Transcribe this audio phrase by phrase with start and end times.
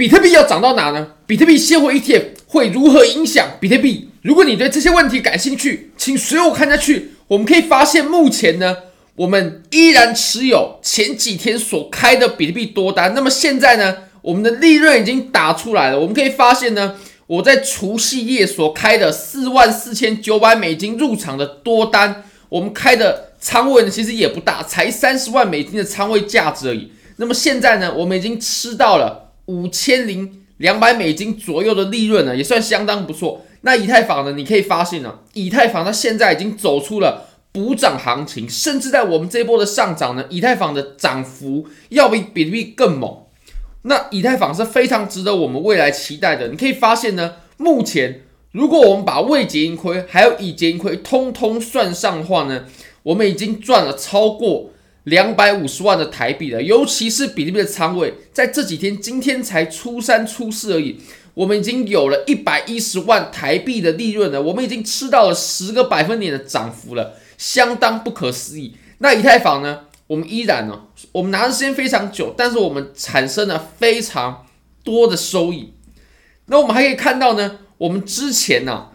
[0.00, 1.08] 比特币要涨到哪呢？
[1.26, 4.08] 比特币现货 ETF 会如何影响比特币？
[4.22, 7.10] 如果你对这些问题感兴趣，请随我看下去。
[7.28, 8.74] 我们可以发现，目前呢，
[9.14, 13.12] 我们依然持有前几天所开的比特币多单。
[13.12, 16.00] 那么现在呢，我们的利润已经打出来了。
[16.00, 16.94] 我们可以发现呢，
[17.26, 26.90] 我在除夕夜所开的四万四千九百美金入场的多单，我们开的仓位呢，其实也不大，才三十万美金的仓位价值而已。
[27.16, 33.44] 那么现在呢，我们已经吃到了五千零两百美金左右的利润呢，也算相当不错。
[33.62, 43.24] 那以太坊呢，你可以发现呢，以太坊它现在已经走出了补涨行情，甚至在我们这波的上涨呢，以太坊的涨幅要比比特币更猛。
[43.82, 46.46] 那以太坊是非常值得我们未来期待的。
[46.48, 48.22] 你可以发现呢，目前
[48.52, 52.66] 如果我们把未结盈亏还有已结盈亏通通算上的话呢，
[53.02, 54.70] 我们已经赚了超过。
[55.04, 60.98] 两百五十万的台币了，尤其是比特币的仓位，在这几天，今天才初三初四而已，
[61.32, 68.76] 我们已经有了一百一十万台币的利润了，我们已经吃到了十个百分点的涨幅了，相当不可思议。
[68.98, 69.80] 那以太坊呢？
[70.06, 74.46] 我们依然呢，我们拿的时间非常久，但是我们产生了非常
[74.84, 75.72] 多的收益。
[76.46, 78.88] 那我们还可以看到呢，我们之前呢。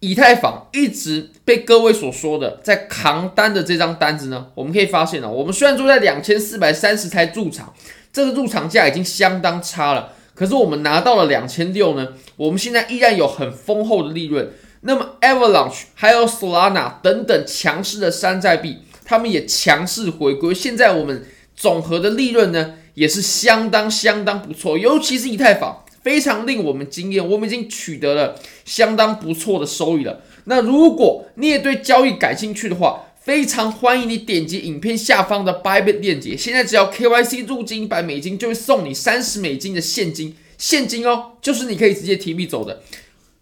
[0.00, 7.74] 以太坊一直被各位所说的在扛单的这张单子呢，我们可以发现啊，我们虽然说在两千四百三十才入场，
[8.12, 14.52] 这个入场价已经相当差了，可是我们拿到了两千六呢，我们现在依然有很丰厚的利润。
[14.82, 21.26] 那么 Avalanche 还有 Solana 等等强势的山寨币，他们也强势回归，现在我们
[21.56, 25.84] 总和的利润呢，也是相当相当不错，尤其是以太坊。
[26.08, 30.22] 非常令我们惊艳，我们已经取得了相当不错的收益了。
[30.44, 36.34] 那如果你也对交易感兴趣的话，非常欢迎你点击影片下方的 Bybit 链接。
[36.34, 42.80] 现在只要 KYC 入金一百美金，就会送你三十美金的现金，现金哦，就是你可以直接提币走的。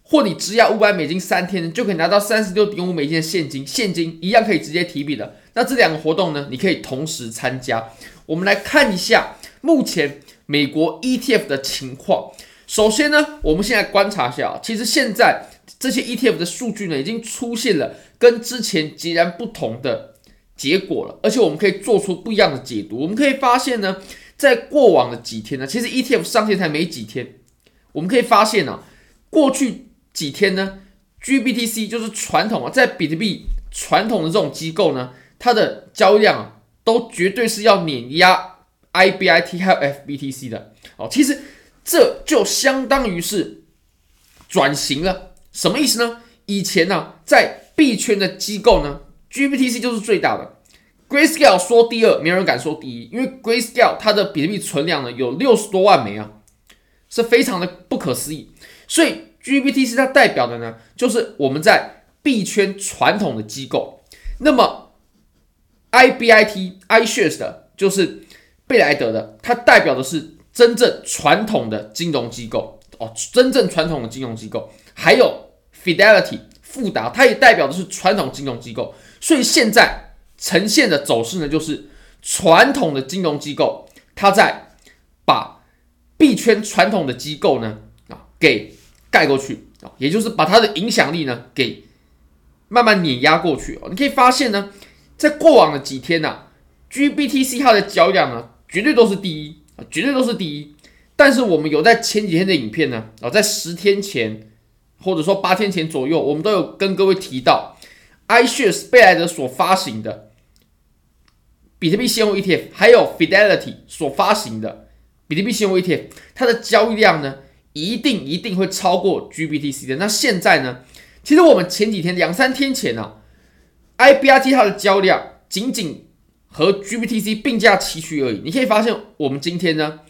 [0.02, 5.36] 或你只要五百美金三天，就可以拿到三十六点五美金的现金，现金一样可以直接提币的。
[5.54, 7.90] 那这两个活动呢，你可以同时参加。
[8.26, 12.32] 我们来看一下目前美国 ETF 的情况。
[12.66, 15.46] 首先呢，我们现在观察一下，其实现在
[15.78, 20.14] 这些 ETF 的数据呢，已经出现了跟之前截然不同的
[20.56, 22.98] 结果了，而且我们可以做出不一样的解读。
[22.98, 23.98] 我们可以发现呢，
[24.36, 27.34] 在过往的几天呢，其实 ETF 上线才没几天，
[27.92, 28.82] 我们可以发现呢，
[29.30, 30.80] 过去几天呢
[31.22, 38.56] ，GBTC 就是传统啊，在比特币传统的这种机构呢，它的交易量啊，都绝对是要碾压
[38.92, 41.40] IBIT 还有 FBTC 的哦，其实。
[41.86, 43.62] 这就相当于是
[44.48, 46.20] 转型了，什么意思呢？
[46.46, 50.56] 以前呢、在币圈的机构呢，GBTC 就是最大的
[51.08, 56.32] ，Grayscale 说第二，没有人敢说第一，因为 Grayscale 它的比特币存量呢有六十多万枚啊，
[57.08, 58.50] 是非常的不可思议。
[58.88, 64.02] 所以 GBTC 它代表的呢，就是我们在币圈传统的机构。
[64.40, 64.92] 那么
[65.92, 68.24] IBIT iShares 的就是
[68.66, 70.32] 贝莱德的，它代表的是。
[70.56, 75.50] 真正传统的金融机构哦，真正传统的金融机构，还有
[75.84, 78.94] Fidelity 富达，它也代表的是传统金融机构。
[79.20, 81.90] 所以现在呈现的走势呢，就是
[82.22, 84.70] 传统的金融机构，它在
[85.26, 85.60] 把
[86.16, 87.76] 币圈传统的机构呢
[88.08, 88.74] 啊给
[89.10, 91.84] 盖过去啊，也就是把它的影响力呢给
[92.68, 93.88] 慢慢碾压过去哦。
[93.90, 94.70] 你可以发现呢，
[95.18, 96.44] 在过往的几天呢
[96.90, 99.58] ，GBTC 它的交易量呢绝对都是第一。
[99.90, 100.74] 绝对都是第一，
[101.14, 104.50] 但是我们有在前几天的影片呢，啊，在十天前
[105.02, 107.76] 或者说八天前左右，我们都有跟各位提到
[108.28, 110.30] ，iShares 贝莱德所发行的
[111.78, 114.88] 比特币现货 ETF，还有 Fidelity 所发行的
[115.28, 116.04] 比特币现货 ETF，
[116.34, 117.40] 它的交易量呢，
[117.74, 119.96] 一定一定会超过 GBTC 的。
[119.96, 120.80] 那现在呢，
[121.22, 123.18] 其实我们前几天两三天前呢，
[123.96, 126.05] 啊，IBRT 它的交易量仅仅。
[126.56, 128.40] 和 GBTC 并驾齐驱而已。
[128.42, 130.00] 你可以发现，我们今天呢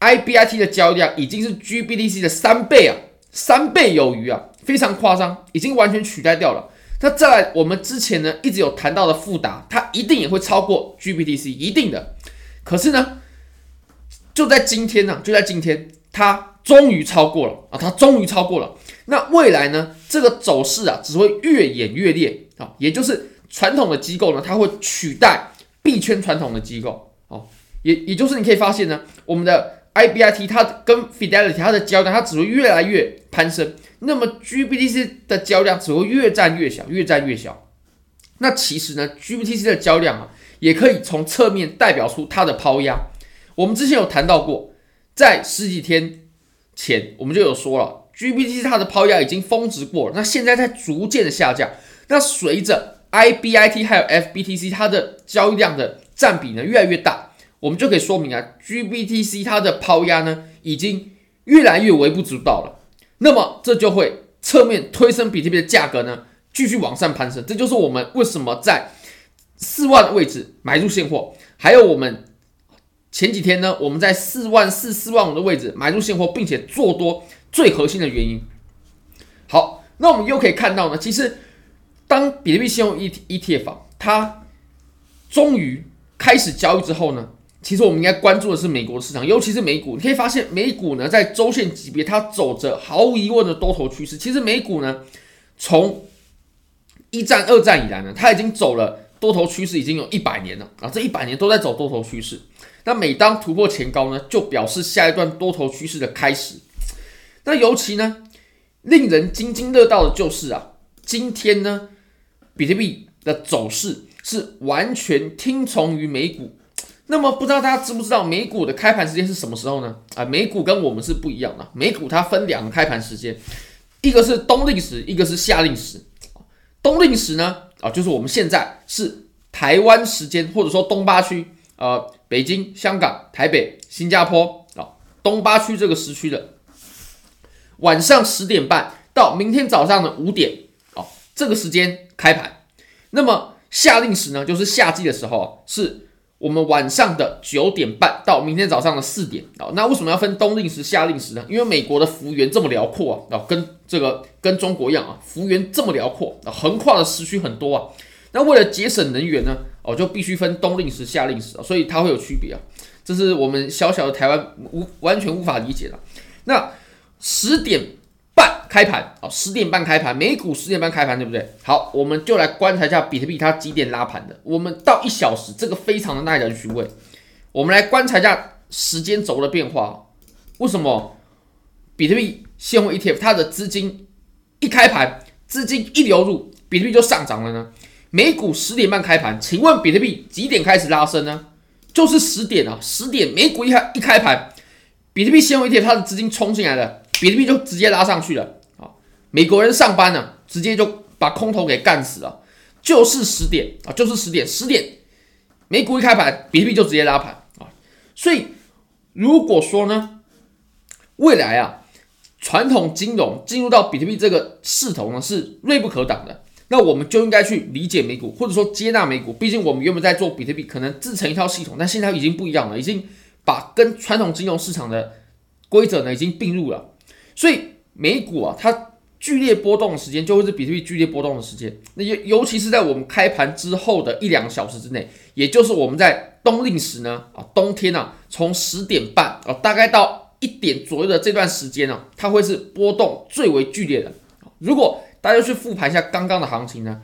[0.00, 2.96] ，IBIT 的交易量已经是 GBTC 的三倍啊，
[3.30, 6.68] 三倍有余啊，非常夸张，已经完全取代掉了。
[7.00, 12.16] 那再来，我们之前呢一直有谈到的富达，它一定也会超过 GBTC，一定的。
[12.64, 13.20] 可是呢，
[14.34, 18.74] 就在今天呢、就在今天，它终于超过了啊，它终于超过了。
[19.04, 25.52] 那未来呢，这个走势啊，只会越演越烈啊，也就是传统的机构呢，它会取代。
[25.82, 27.46] 币圈传统的机构哦，
[27.82, 37.68] 也也就是你可以发现呢，我们的 IBIT 它跟 Fidelity 它的交量它只会越来越攀升，那么 GBTC 的交量只会越战越小，越战越小。
[38.38, 40.28] 那其实呢，GBTC 的交量啊，
[40.60, 43.08] 也可以从侧面代表出它的抛压。
[43.56, 44.72] 我们之前有谈到过，
[45.16, 46.20] 在十几天
[46.76, 51.70] 前我们就有说了，GBTC 它的抛压已经峰值过了，那现在在逐渐的下降。
[52.06, 61.12] 那随着 IBIT 还有 FBTC 它的交易量的占比呢越来越大，我们就可以说明啊，GBTC 它的抛压呢已经
[61.44, 62.80] 越来越微不足道了。
[63.18, 67.44] 那么这就会侧面推升比特币的价格呢继续往上攀升。
[67.46, 68.90] 这就是我们为什么在
[69.56, 72.24] 四万的位置买入现货，还有我们。
[73.10, 78.38] 前几天呢，我们在四万四、四万五的位置买入现货，并且做多，最核心的原因。
[79.48, 81.38] 好，那我们又可以看到呢，其实
[82.08, 84.44] 当比特币信用 E ETF 它
[85.30, 85.84] 终于
[86.16, 87.28] 开始交易之后呢，
[87.62, 89.96] 其实我们应该关注的是美国市场，尤其是美股。
[89.96, 94.16] 你可以发现，美股呢在周线级别，它走着毫无疑问的多头趋势。
[94.16, 95.02] 其实美股呢，
[95.58, 96.04] 从
[97.10, 102.40] 一战、二战以来呢，它已经走了多头趋势，已经有一百年了啊，这一百年都在走多头趋势。
[102.84, 106.54] 那每当突破前高呢，就表示下一段多头趋势的开始。
[107.44, 108.24] 那尤其呢，
[108.82, 110.72] 令人津津乐道的就是啊，
[111.04, 111.90] 今天呢，
[112.58, 116.54] 比特币的走势是完全听从于美股。
[117.06, 119.96] 那么不知道大家知不知道美股的开盘时间是什么时候呢？
[120.14, 123.34] 啊，美股跟我们是不一样的，美股它分两个开盘时间，
[124.02, 126.02] 一个是冬令时，一个是夏令时。
[126.82, 131.46] 冬令时呢，啊，就是我们现在是台湾时间，或者说东八区。
[131.76, 136.54] 呃，北京、香港、台北、新加坡啊，东八区这个时区的
[137.76, 140.58] 晚上十点半到明天早上的五点，
[141.38, 142.64] 这个时间开盘。
[143.10, 146.08] 那么夏令时呢，就是夏季的时候，是
[146.38, 149.70] 我们晚上的九点半到明天早上的四点啊。
[149.72, 151.46] 那为什么要分冬令时、夏令时呢？
[151.48, 157.86] 因为美国的幅员这么辽阔啊，跟这个跟中国一样啊，幅员这么辽阔，横跨的时区很多啊。
[158.32, 162.58] 那为了节省能源呢，哦，就必须分冬令时、夏令时，所以它会有区别啊。
[163.04, 165.96] 这是我们小小的台湾无完全无法理解的。
[166.46, 166.72] 那
[167.20, 167.80] 十点
[168.68, 171.54] 开盘啊，十点半开盘，美股十点半开盘，对不对？
[171.62, 174.38] 好，我们就来观察一下比特币它几点拉盘的。
[174.42, 176.86] 我们到一小时，这个非常的耐人寻味。
[177.52, 180.06] 我们来观察一下时间轴的变化。
[180.58, 181.16] 为什么
[181.96, 184.06] 比特币现货 ETF 它的资金
[184.60, 187.68] 一开盘，资金一流入，比特币就上涨了呢？
[188.10, 191.46] 美股十点半开盘，请问比特币几点开始拉升呢？
[191.92, 194.50] 就是十点啊，十点美股一开一开盘，
[195.12, 198.57] 比特币现货 ETF 它的资金冲进来了，比特币就直接拉上去了！
[199.30, 202.40] 美国人上班呢，直接就把空头给干死了，
[202.80, 204.84] 就是十点啊，就是十点，十点
[205.68, 207.68] 美股一开盘，比特币就直接拉盘啊！
[208.14, 208.46] 所以
[209.12, 210.20] 如果说呢，
[211.16, 211.82] 未来啊，
[212.40, 216.44] 传统金融进入到比特币这个势头呢，是锐不可挡的。
[216.68, 219.32] 那我们就应该去理解美股，或者说接纳美股。
[219.32, 223.08] 毕竟我们原本在做比特币，可能自成一套系统，但现在已经不一样了，已经
[223.44, 225.14] 把跟传统金融市场的
[225.70, 226.90] 规则呢已经并入了。
[227.34, 227.60] 所以
[227.94, 231.76] 美股啊，它剧烈波动的时间就会是比特币剧烈波动的时间。
[231.94, 244.12] 那尤尤其是在我们开盘之后的一两个小时之内，也就是我们在冬令时呢啊，冬天啊，从十点半啊大概到一点左右的这段时间呢，它会是波动最为剧烈的。
[244.58, 247.00] 如果大家去复盘一下刚刚的行情呢，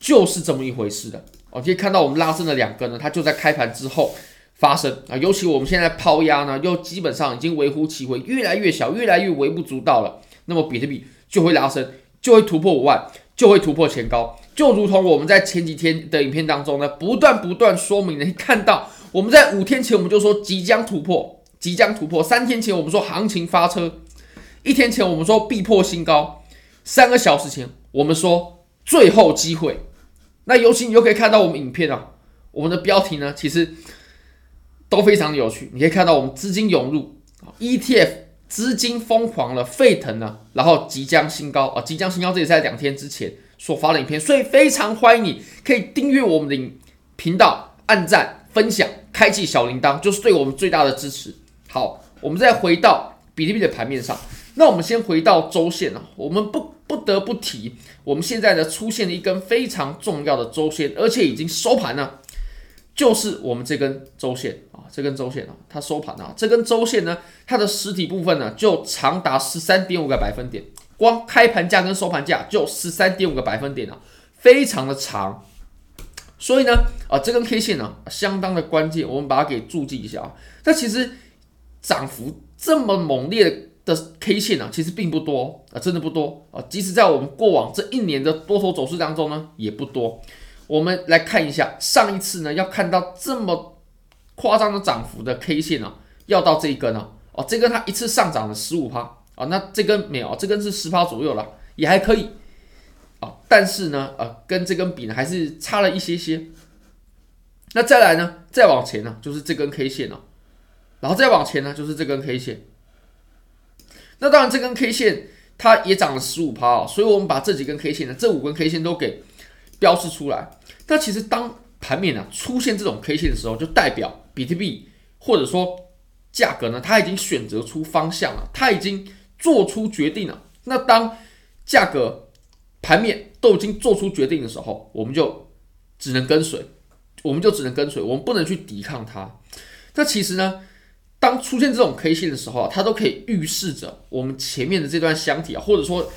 [0.00, 1.24] 就是这么一回事的。
[1.50, 4.14] 哦，可以看到我们拉升了两根呢，它就在开盘之后
[4.54, 5.16] 发生啊。
[5.16, 10.20] 尤其我们现在抛压呢，又基本上已经微乎其微，越来越小，越来越微不足道了。
[10.46, 13.06] 那么比特币就会拉升，就会突破五万，
[13.36, 18.24] 就会突破前高，就如同我们在前几天的影片当中呢，不断不断说明的。
[18.24, 23.88] 你看到我们在五天前我们就说即将突破，即将突破；三天前我们说行情发车；
[24.62, 26.42] 一天前我们说必破新高。
[26.84, 29.80] 三个小时前，我们说最后机会。
[30.44, 32.12] 那尤其你就可以看到我们影片啊，
[32.50, 33.74] 我们的标题呢，其实
[34.88, 35.70] 都非常有趣。
[35.74, 37.16] 你可以看到我们资金涌入
[37.60, 38.08] ，ETF
[38.48, 44.18] 资金疯狂了，沸腾了，然后即将新高啊，即将新高，这也是在两天之前所发的影片。
[44.18, 46.72] 所以非常欢迎你可以订阅我们的
[47.16, 51.34] 频道，按赞、分享、开启小铃铛，就是对我们最大的支持。
[51.68, 54.18] 好，我们再回到比特币的盘面上。
[54.54, 62.20] 那我们先回到周线啊，我们不不得不提，我们现在呢出现了一根非常重要的周线，而且已经收盘了，
[62.94, 64.58] 就是我们这根周线，
[64.90, 70.64] 这根周线啊，它收盘啊，这根周线呢，它的实体部分呢就长达十三点五个百分点，
[70.96, 73.98] 光开盘价跟收盘价就十三点五个百分点啊，
[74.36, 75.44] 非常的长，
[76.38, 76.72] 所以呢，
[77.08, 81.10] 啊这根 K 线呢相当的关键，我们把它给注记一下啊，那其实
[81.80, 83.68] 涨幅这么猛烈的。
[84.20, 86.62] K 线啊，其实并不多啊，真的不多啊。
[86.68, 90.20] 即使在我们过往这一年的多头走势当中呢，也不多。
[90.66, 93.77] 我们来看一下，上一次呢，要看到这么
[94.40, 95.92] 夸张的涨幅的 K 线啊，
[96.26, 99.00] 要到这一根啊，哦，这根它一次上涨了十五趴
[99.34, 102.30] 啊，那这根没有，这根是十趴左右了，也还可以
[103.18, 103.34] 啊。
[103.48, 106.46] 但是呢，呃，跟这根比呢，还是差了一些些。
[107.74, 110.20] 那再来呢，再往前呢，就是这根 K 线了，
[111.00, 112.62] 然后再往前呢，就是这根 K 线。
[114.20, 115.28] 那当然，这根 K 线
[115.58, 119.22] 它也涨了十五趴啊，所以我们把这几根 K 线呢，这五根 K 线都给
[119.78, 120.48] 标示出来。
[120.86, 125.76] 那其实当盘面呢出现这种 K 线的时候，就代表比特币或者说
[126.30, 129.04] 价格呢，它已经选择出方向了，它已经
[129.36, 130.44] 做出决定了。
[130.62, 131.18] 那当
[131.66, 132.28] 价格
[132.80, 135.50] 盘面都已经做出决定的时候，我们就
[135.98, 136.64] 只能跟随，
[137.22, 139.40] 我们就只能跟随，我们不能去抵抗它。
[139.96, 140.60] 那其实呢，
[141.18, 146.08] 当出现这种 K 线的时候啊，它都可以预示着我们前面的这段箱体啊，或者说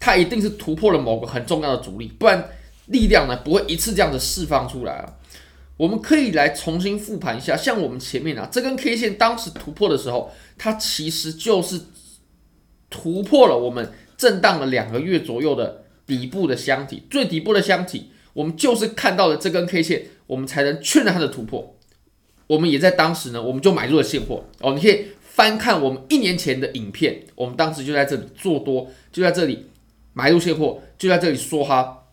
[0.00, 2.48] 它一定是突破了某个很重要的阻力，不然
[2.86, 5.12] 力量呢不会一次这样子释放出来啊。
[5.76, 11.80] 我们可以来重新复盘一下，像我们前面啊这根 K 线当时突破的时候，它其实就是
[12.88, 21.76] 突破了我们震荡了两个月左右的底部的箱体，最底部的箱体，我们就是看到了这根 K 线，我们才能确认它的突破。
[22.46, 24.72] 我们也在当时呢，我们就买入了现货哦。
[24.74, 29.66] 你可以翻看我们一年前的影片，我们当时就在这里做多，就在这里
[30.14, 32.04] 买入现货，就在这里说哈，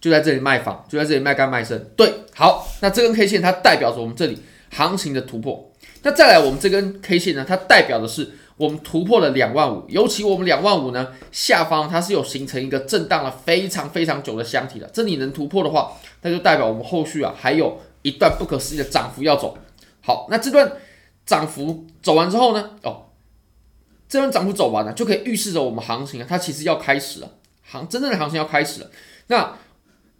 [0.00, 1.78] 就在这里卖房，就在这里卖干卖剩。
[1.96, 4.38] 对，好，那这根 K 线它代表着我们这里
[4.70, 5.72] 行情的突破。
[6.02, 19.58] 那再来，我们这根 K 线呢，它代表的是我们突破了两万五，尤其我们两万五呢下方它是有形成一个震荡了非常非常久的箱体的，这里能突破的话，那就代表我们后续啊还有一段不可思议的涨幅要走。
[20.00, 20.70] 好，那这段
[21.24, 22.70] 涨幅走完之后呢？
[22.84, 23.06] 哦，
[24.08, 27.32] 这段涨幅走完了，就可以预示着我们行情啊，它其实要开始了，
[27.64, 28.90] 行真正的行情要开始了。
[29.26, 29.58] 那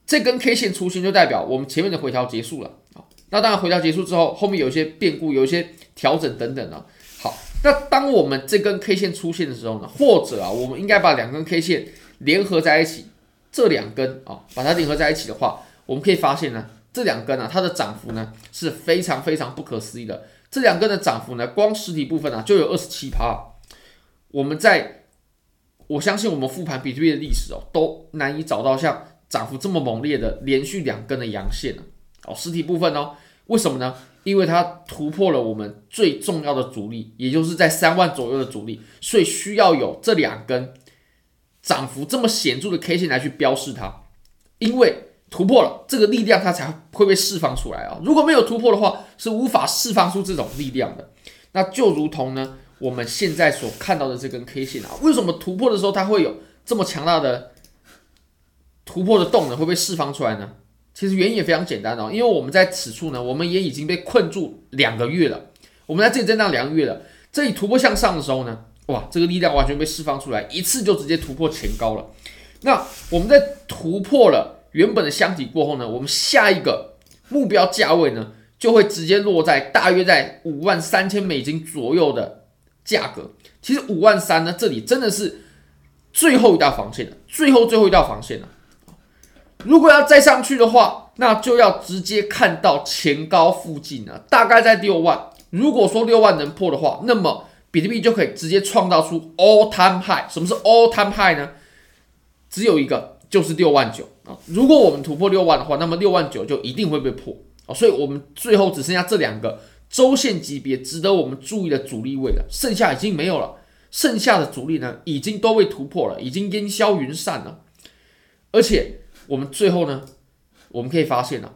[0.06, 3.02] 这根 K 线出现，就代表我们前面的回调结束了啊。
[3.30, 6.86] 那当然，回调结束之后，后面有一些变故，有一些调整等等的。
[7.18, 13.06] 好，那当我们这根 K 线出现的时候呢，或者啊，我们应该把两根 K 线联合在一起，
[13.50, 16.70] 这两根啊，把它联合在一起的话，我们可以发现呢。
[16.92, 20.26] 这两根、啊，它的涨幅呢是非常非常不可思议的。
[20.50, 23.38] 这两根的涨幅呢，光实体部分呢、啊、就有二十七趴。
[24.28, 25.02] 我们在，
[25.88, 31.82] 我相信我们复盘比特币的历史哦，都难以找到像涨幅这么猛烈的连续两根的阳线呢
[32.24, 33.12] 哦，实体部分哦，
[33.46, 33.94] 为什么呢？
[34.24, 40.74] 因为它突破了我们最重要的阻力，也就是在三万左右的阻力，所以需要有这两根
[41.62, 44.02] 涨幅这么显著的 K 线来去标示它，
[44.58, 45.02] 因为。
[45.28, 47.98] 突破了这个力量，它才会被释放出来啊！
[48.04, 51.10] 如果没有突破的话，是无法释放出这种力量的。
[51.50, 57.50] 那就如同呢，我们现在所看到的这根 K 线啊，为什么突破的时候它会有这么强大的
[58.96, 60.50] 突破的动能会被释放出来呢？
[60.94, 65.38] 其实原因也非常简单哦，因为我们在此处呢，我们也已经被困住两个月了。
[65.84, 72.06] 我们在这里震荡两个月了，这里突破向上的时候呢，哇，这个力量完全被释放出来，一次就直接突破前高了。
[72.62, 73.38] 那我们在
[73.68, 74.54] 突破了。
[74.72, 76.94] 原本的箱体过后呢，我们下一个
[77.28, 82.44] 目标价位呢，就会直接落在大约在五万三千美金左右的
[82.82, 83.32] 价格。
[83.60, 85.42] 其实五万三呢，这里真的是
[86.12, 88.48] 最后一道防线了，最后最后一道防线了。
[89.66, 95.28] 如果要再上去的话，那就要直接看到前高附近了，大概在六万。
[95.50, 100.30] 如果说六万能破的话，那么比特币就可以直接创造出 all time high。
[100.30, 101.50] 什么是 all time high 呢？
[102.48, 103.14] 只有一个。
[103.28, 104.38] 就是六万九啊！
[104.46, 107.74] 如果我们突破六万的话，那么六万九就一定会被破啊！
[107.74, 113.56] 所以我们最后只剩下这两个周线级别值得我们注意的阻力位了，剩下已经没有了。
[113.90, 117.62] 剩下的阻力呢，已经都被突破了，已经烟消云散了。
[118.52, 120.02] 而且我们最后呢，
[120.68, 121.52] 我们可以发现啊，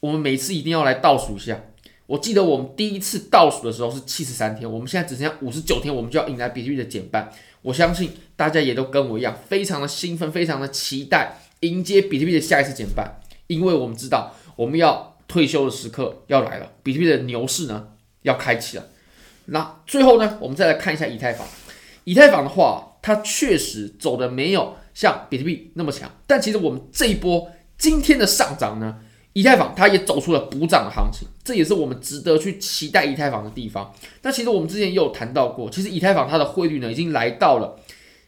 [0.00, 1.60] 我们每次一定要来倒数一下。
[2.06, 7.32] 我记得我们第一次倒数的时候是七十三天，我们现在只剩下五十九天，我们就要迎来比特币的减半。
[7.62, 17.88] 我相信大家也都跟我一样，非常的兴奋，非常的期待迎接比特币的下一次减半，因为我们知道我们要退休的时刻要来了，比特币的牛市呢
[18.20, 18.88] 要开启了。
[19.46, 21.48] 那最后呢，我们再来看一下以太坊。
[22.04, 29.00] 以太坊的话，它确实走的没有像比特币那么强，但其实我们这一波今天的上涨呢。
[29.36, 33.92] 以太坊它也走出了补涨的行情，这也是我们值得去期待以太坊的地方。
[34.22, 37.76] 那其实我们之前也有谈到过，其实以太坊它的汇率呢已经来到了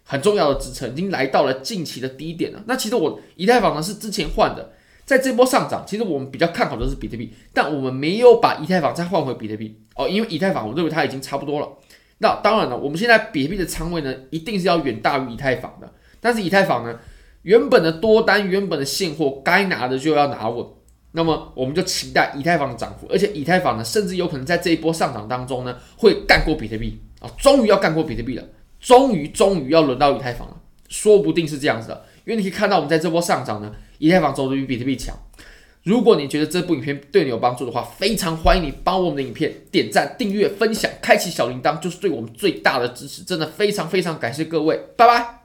[0.03, 2.61] 很重要的支撑，已经来到了近期的低点了。
[2.67, 4.73] 那其实我以太坊呢是之前换的，
[5.05, 11.69] 在这波上涨，其实我们比较看好的是比特币，但我们没有把以太坊再换回比特币哦，因为以太坊我认为它已经差不多了。
[12.19, 15.89] 那当然了，我们现在比特币的仓位呢一定是要远大于以太坊的，
[16.27, 16.99] 但是以太坊呢
[17.43, 20.67] 原本的多单、原本的现货该拿的就要拿稳。
[21.13, 28.45] 那么我们就期待以太坊的涨幅，而且以太坊呢，甚至有可能在这一波上涨当中呢，会干过比特币啊，终于要干过比特币了，
[28.81, 30.57] 终于终于要轮到以太坊了，
[30.89, 35.17] 说不定是这样子的，因为你可以看到我们在这波上涨呢，以太坊走的比比特币强。
[35.85, 43.23] 如果你觉得这部影片对你有帮助的话，非常欢迎你帮我们的影片点赞、订阅、分享、开启小铃铛，就是对我们最大的支持。
[43.23, 45.36] 真的非常非常感谢各位，拜拜。